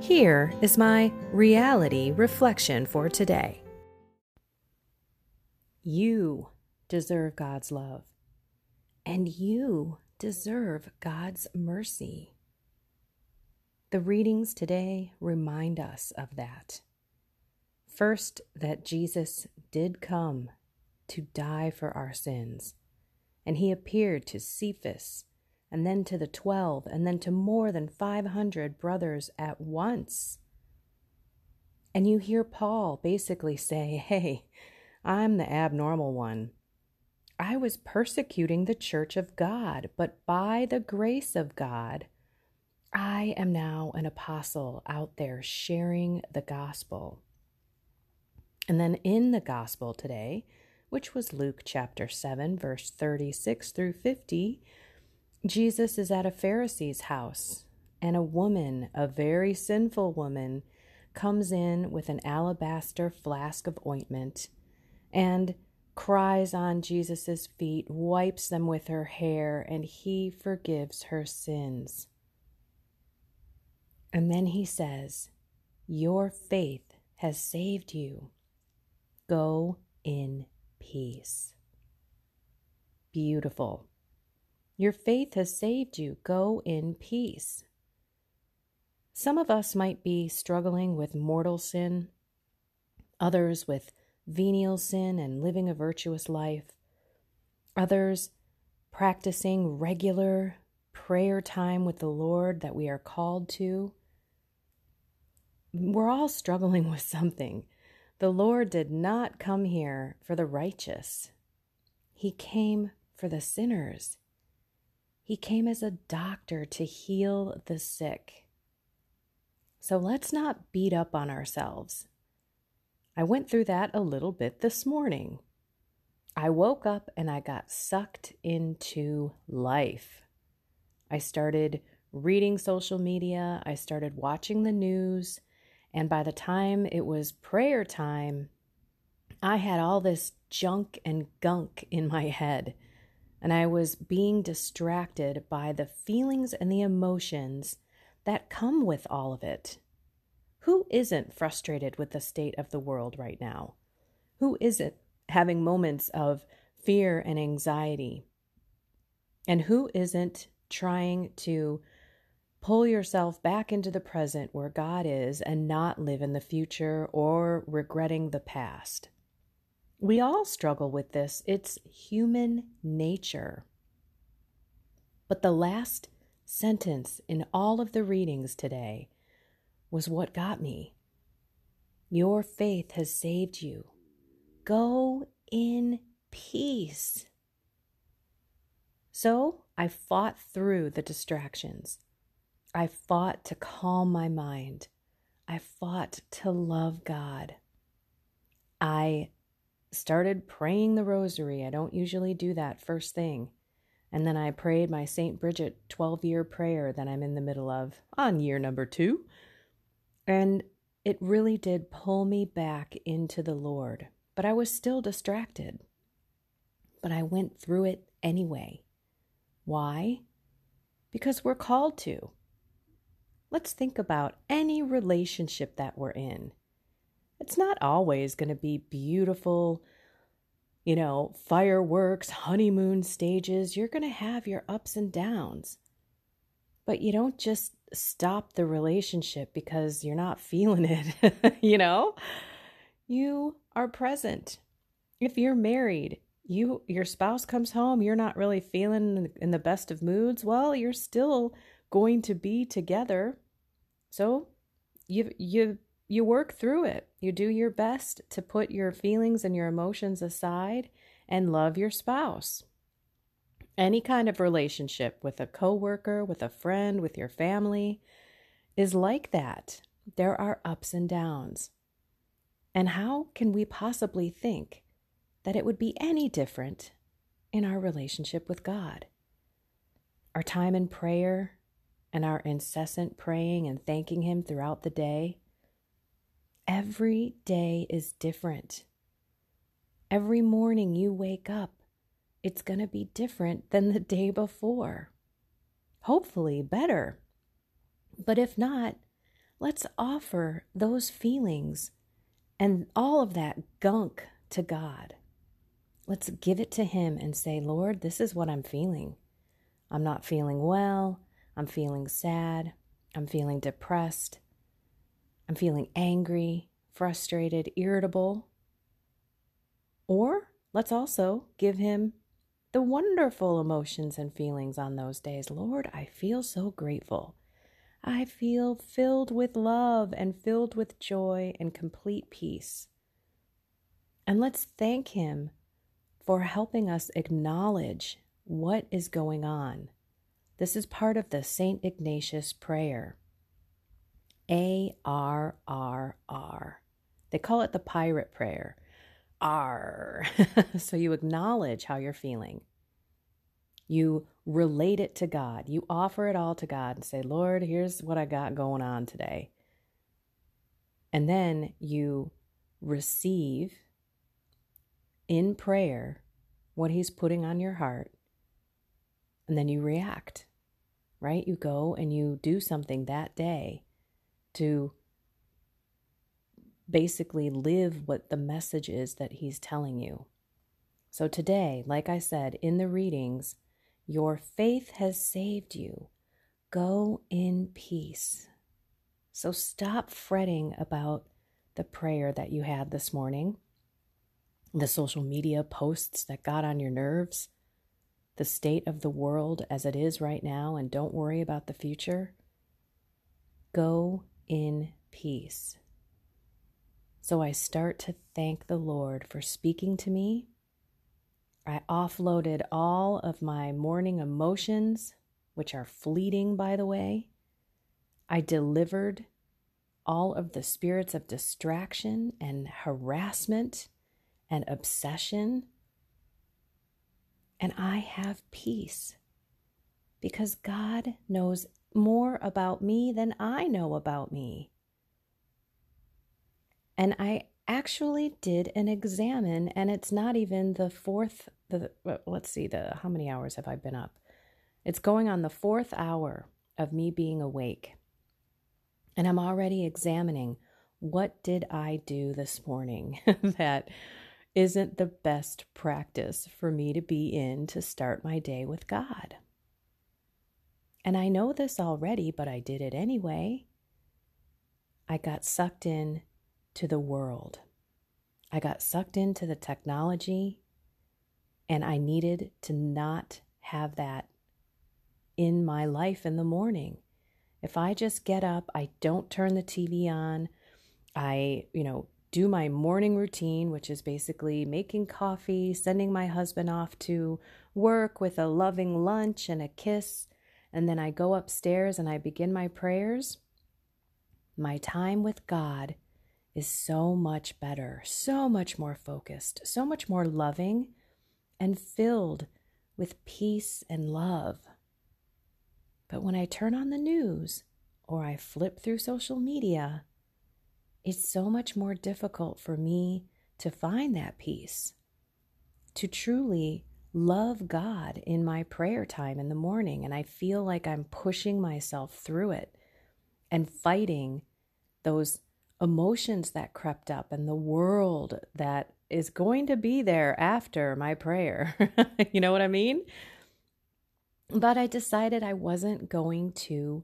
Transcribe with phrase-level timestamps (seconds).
[0.00, 3.62] Here is my reality reflection for today.
[5.82, 6.50] You
[6.88, 8.04] deserve God's love,
[9.06, 12.34] and you deserve God's mercy.
[13.90, 16.82] The readings today remind us of that.
[17.88, 20.50] First, that Jesus did come
[21.08, 22.74] to die for our sins,
[23.46, 25.24] and he appeared to Cephas
[25.70, 30.38] and then to the 12, and then to more than 500 brothers at once.
[31.94, 34.44] And you hear Paul basically say, Hey,
[35.04, 36.50] I'm the abnormal one.
[37.38, 42.06] I was persecuting the church of God, but by the grace of God,
[42.94, 47.20] I am now an apostle out there sharing the gospel.
[48.68, 50.46] And then in the gospel today,
[50.88, 54.62] which was Luke chapter 7, verse 36 through 50,
[55.48, 57.64] Jesus is at a Pharisee's house,
[58.00, 60.62] and a woman, a very sinful woman,
[61.14, 64.48] comes in with an alabaster flask of ointment
[65.12, 65.54] and
[65.94, 72.06] cries on Jesus' feet, wipes them with her hair, and he forgives her sins.
[74.12, 75.30] And then he says,
[75.86, 78.30] Your faith has saved you.
[79.28, 80.46] Go in
[80.78, 81.54] peace.
[83.12, 83.86] Beautiful.
[84.76, 86.18] Your faith has saved you.
[86.22, 87.64] Go in peace.
[89.14, 92.08] Some of us might be struggling with mortal sin,
[93.18, 93.92] others with
[94.26, 96.64] venial sin and living a virtuous life,
[97.74, 98.30] others
[98.92, 100.56] practicing regular
[100.92, 103.92] prayer time with the Lord that we are called to.
[105.72, 107.64] We're all struggling with something.
[108.18, 111.30] The Lord did not come here for the righteous,
[112.12, 114.18] He came for the sinners.
[115.26, 118.44] He came as a doctor to heal the sick.
[119.80, 122.06] So let's not beat up on ourselves.
[123.16, 125.40] I went through that a little bit this morning.
[126.36, 130.22] I woke up and I got sucked into life.
[131.10, 131.80] I started
[132.12, 135.40] reading social media, I started watching the news,
[135.92, 138.50] and by the time it was prayer time,
[139.42, 142.74] I had all this junk and gunk in my head
[143.40, 147.78] and I was being distracted by the feelings and the emotions
[148.24, 149.78] that come with all of it.
[150.60, 153.74] Who isn't frustrated with the state of the world right now?
[154.40, 154.94] Who isn't
[155.28, 156.44] having moments of
[156.82, 158.26] fear and anxiety?
[159.46, 161.80] And who isn't trying to
[162.60, 167.08] pull yourself back into the present where God is and not live in the future
[167.12, 169.08] or regretting the past?
[169.98, 171.42] We all struggle with this.
[171.46, 173.64] It's human nature.
[175.28, 176.08] But the last
[176.44, 179.08] sentence in all of the readings today
[179.90, 180.94] was what got me.
[182.10, 183.86] Your faith has saved you.
[184.64, 187.26] Go in peace.
[189.10, 191.98] So I fought through the distractions.
[192.74, 194.88] I fought to calm my mind.
[195.48, 197.54] I fought to love God.
[198.80, 199.30] I
[199.96, 201.64] started praying the rosary.
[201.64, 203.50] I don't usually do that first thing.
[204.12, 205.40] And then I prayed my St.
[205.40, 209.24] Bridget 12 year prayer that I'm in the middle of on year number two.
[210.26, 210.62] And
[211.04, 215.80] it really did pull me back into the Lord, but I was still distracted.
[217.02, 218.82] But I went through it anyway.
[219.64, 220.22] Why?
[221.12, 222.30] Because we're called to.
[223.50, 226.52] Let's think about any relationship that we're in
[227.40, 229.82] it's not always going to be beautiful,
[230.84, 233.76] you know, fireworks, honeymoon stages.
[233.76, 235.78] You're going to have your ups and downs.
[236.86, 242.14] But you don't just stop the relationship because you're not feeling it, you know?
[243.06, 244.58] You are present.
[245.20, 249.90] If you're married, you your spouse comes home, you're not really feeling in the best
[249.90, 251.54] of moods, well, you're still
[251.90, 253.38] going to be together.
[254.10, 254.48] So,
[255.08, 257.08] you you you work through it.
[257.20, 260.88] You do your best to put your feelings and your emotions aside
[261.28, 262.62] and love your spouse.
[263.76, 268.00] Any kind of relationship with a coworker, with a friend, with your family
[268.76, 269.82] is like that.
[270.16, 271.70] There are ups and downs.
[272.74, 274.82] And how can we possibly think
[275.44, 276.92] that it would be any different
[277.52, 279.06] in our relationship with God?
[280.34, 281.58] Our time in prayer
[282.12, 285.38] and our incessant praying and thanking Him throughout the day
[286.68, 288.82] Every day is different.
[290.10, 291.70] Every morning you wake up,
[292.42, 295.12] it's going to be different than the day before.
[296.00, 297.20] Hopefully, better.
[298.24, 298.96] But if not,
[299.60, 301.92] let's offer those feelings
[302.58, 305.14] and all of that gunk to God.
[306.08, 309.14] Let's give it to Him and say, Lord, this is what I'm feeling.
[309.90, 311.20] I'm not feeling well.
[311.56, 312.72] I'm feeling sad.
[313.14, 314.40] I'm feeling depressed.
[315.48, 318.48] I'm feeling angry, frustrated, irritable.
[320.06, 322.14] Or let's also give him
[322.72, 325.50] the wonderful emotions and feelings on those days.
[325.50, 327.34] Lord, I feel so grateful.
[328.04, 332.88] I feel filled with love and filled with joy and complete peace.
[334.26, 335.50] And let's thank Him
[336.24, 339.88] for helping us acknowledge what is going on.
[340.58, 341.80] This is part of the St.
[341.84, 343.16] Ignatius prayer.
[344.50, 346.80] A R R R.
[347.30, 348.76] They call it the pirate prayer.
[349.40, 350.24] R.
[350.78, 352.62] so you acknowledge how you're feeling.
[353.88, 355.68] You relate it to God.
[355.68, 359.06] You offer it all to God and say, Lord, here's what I got going on
[359.06, 359.50] today.
[361.12, 362.30] And then you
[362.80, 363.72] receive
[365.28, 366.22] in prayer
[366.74, 368.10] what He's putting on your heart.
[369.48, 370.46] And then you react,
[371.20, 371.46] right?
[371.46, 373.84] You go and you do something that day
[374.56, 374.92] to
[376.88, 380.26] basically live what the message is that he's telling you.
[381.10, 383.56] So today, like I said in the readings,
[384.06, 386.08] your faith has saved you.
[386.70, 388.48] Go in peace.
[389.32, 391.24] So stop fretting about
[391.74, 393.56] the prayer that you had this morning,
[394.72, 397.48] the social media posts that got on your nerves,
[398.36, 401.74] the state of the world as it is right now, and don't worry about the
[401.74, 402.34] future.
[403.74, 405.76] Go in peace.
[407.20, 410.46] So I start to thank the Lord for speaking to me.
[411.66, 415.14] I offloaded all of my morning emotions,
[415.54, 417.28] which are fleeting, by the way.
[418.28, 419.24] I delivered
[420.06, 423.88] all of the spirits of distraction and harassment
[424.48, 425.64] and obsession.
[427.58, 429.16] And I have peace
[430.20, 434.70] because God knows more about me than I know about me.
[436.98, 441.90] And I actually did an examen, and it's not even the fourth, the,
[442.26, 444.18] let's see, the, how many hours have I been up?
[444.84, 446.46] It's going on the fourth hour
[446.78, 447.94] of me being awake.
[449.16, 450.56] And I'm already examining
[451.00, 453.88] what did I do this morning that
[454.54, 459.36] isn't the best practice for me to be in to start my day with God.
[461.06, 463.66] And I know this already, but I did it anyway.
[465.08, 466.22] I got sucked in
[466.74, 467.60] to the world.
[468.50, 470.58] I got sucked into the technology,
[471.68, 474.26] and I needed to not have that
[475.36, 476.96] in my life in the morning.
[477.62, 480.48] If I just get up, I don't turn the TV on,
[481.14, 486.68] I, you know, do my morning routine, which is basically making coffee, sending my husband
[486.68, 487.38] off to
[487.76, 490.26] work with a loving lunch and a kiss,
[490.76, 493.38] and then I go upstairs and I begin my prayers,
[494.58, 495.94] my time with God
[496.54, 500.88] is so much better, so much more focused, so much more loving,
[501.58, 502.46] and filled
[502.94, 504.58] with peace and love.
[506.08, 507.64] But when I turn on the news
[508.06, 510.04] or I flip through social media,
[511.06, 513.24] it's so much more difficult for me
[513.60, 514.92] to find that peace,
[515.94, 516.84] to truly
[517.16, 521.60] love God in my prayer time in the morning, and I feel like I'm pushing
[521.60, 522.76] myself through it
[523.50, 524.42] and fighting
[525.02, 525.38] those
[525.80, 531.14] emotions that crept up and the world that is going to be there after my
[531.14, 531.74] prayer.
[532.32, 533.02] you know what I mean?
[534.50, 537.02] But I decided I wasn't going to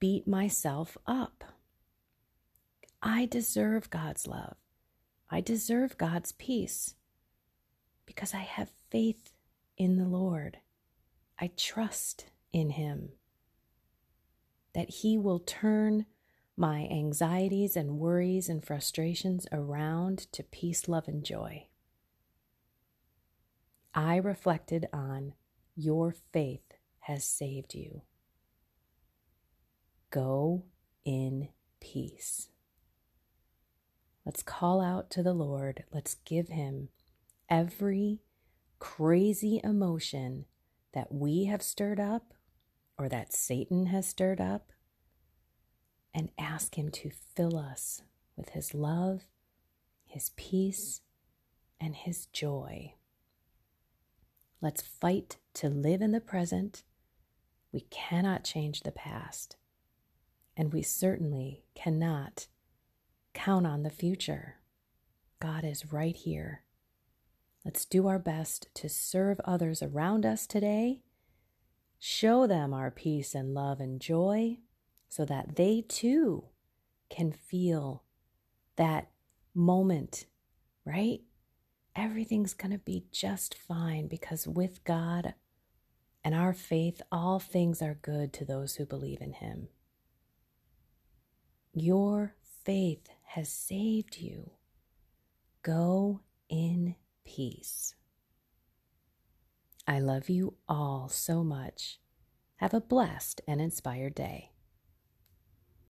[0.00, 1.44] beat myself up.
[3.00, 4.56] I deserve God's love.
[5.30, 6.94] I deserve God's peace
[8.06, 9.33] because I have faith
[9.76, 10.58] in the Lord.
[11.38, 13.10] I trust in Him
[14.74, 16.06] that He will turn
[16.56, 21.66] my anxieties and worries and frustrations around to peace, love, and joy.
[23.94, 25.34] I reflected on
[25.76, 28.02] your faith has saved you.
[30.10, 30.64] Go
[31.04, 31.48] in
[31.80, 32.48] peace.
[34.24, 35.84] Let's call out to the Lord.
[35.92, 36.88] Let's give Him
[37.48, 38.20] every
[38.84, 40.44] crazy emotion
[40.92, 42.34] that we have stirred up
[42.98, 44.72] or that Satan has stirred up
[46.12, 48.02] and ask Him to fill us
[48.36, 49.22] with His love,
[50.04, 51.00] His peace,
[51.80, 52.92] and His joy.
[54.60, 56.82] Let's fight to live in the present.
[57.72, 59.56] We cannot change the past,
[60.58, 62.48] and we certainly cannot
[63.32, 64.56] count on the future.
[65.40, 66.63] God is right here.
[67.64, 71.00] Let's do our best to serve others around us today.
[71.98, 74.58] Show them our peace and love and joy
[75.08, 76.44] so that they too
[77.08, 78.04] can feel
[78.76, 79.10] that
[79.54, 80.26] moment,
[80.84, 81.20] right?
[81.96, 85.34] Everything's going to be just fine because with God
[86.22, 89.68] and our faith, all things are good to those who believe in Him.
[91.72, 94.50] Your faith has saved you.
[95.62, 97.94] Go in peace.
[99.86, 102.00] I love you all so much.
[102.56, 104.53] Have a blessed and inspired day.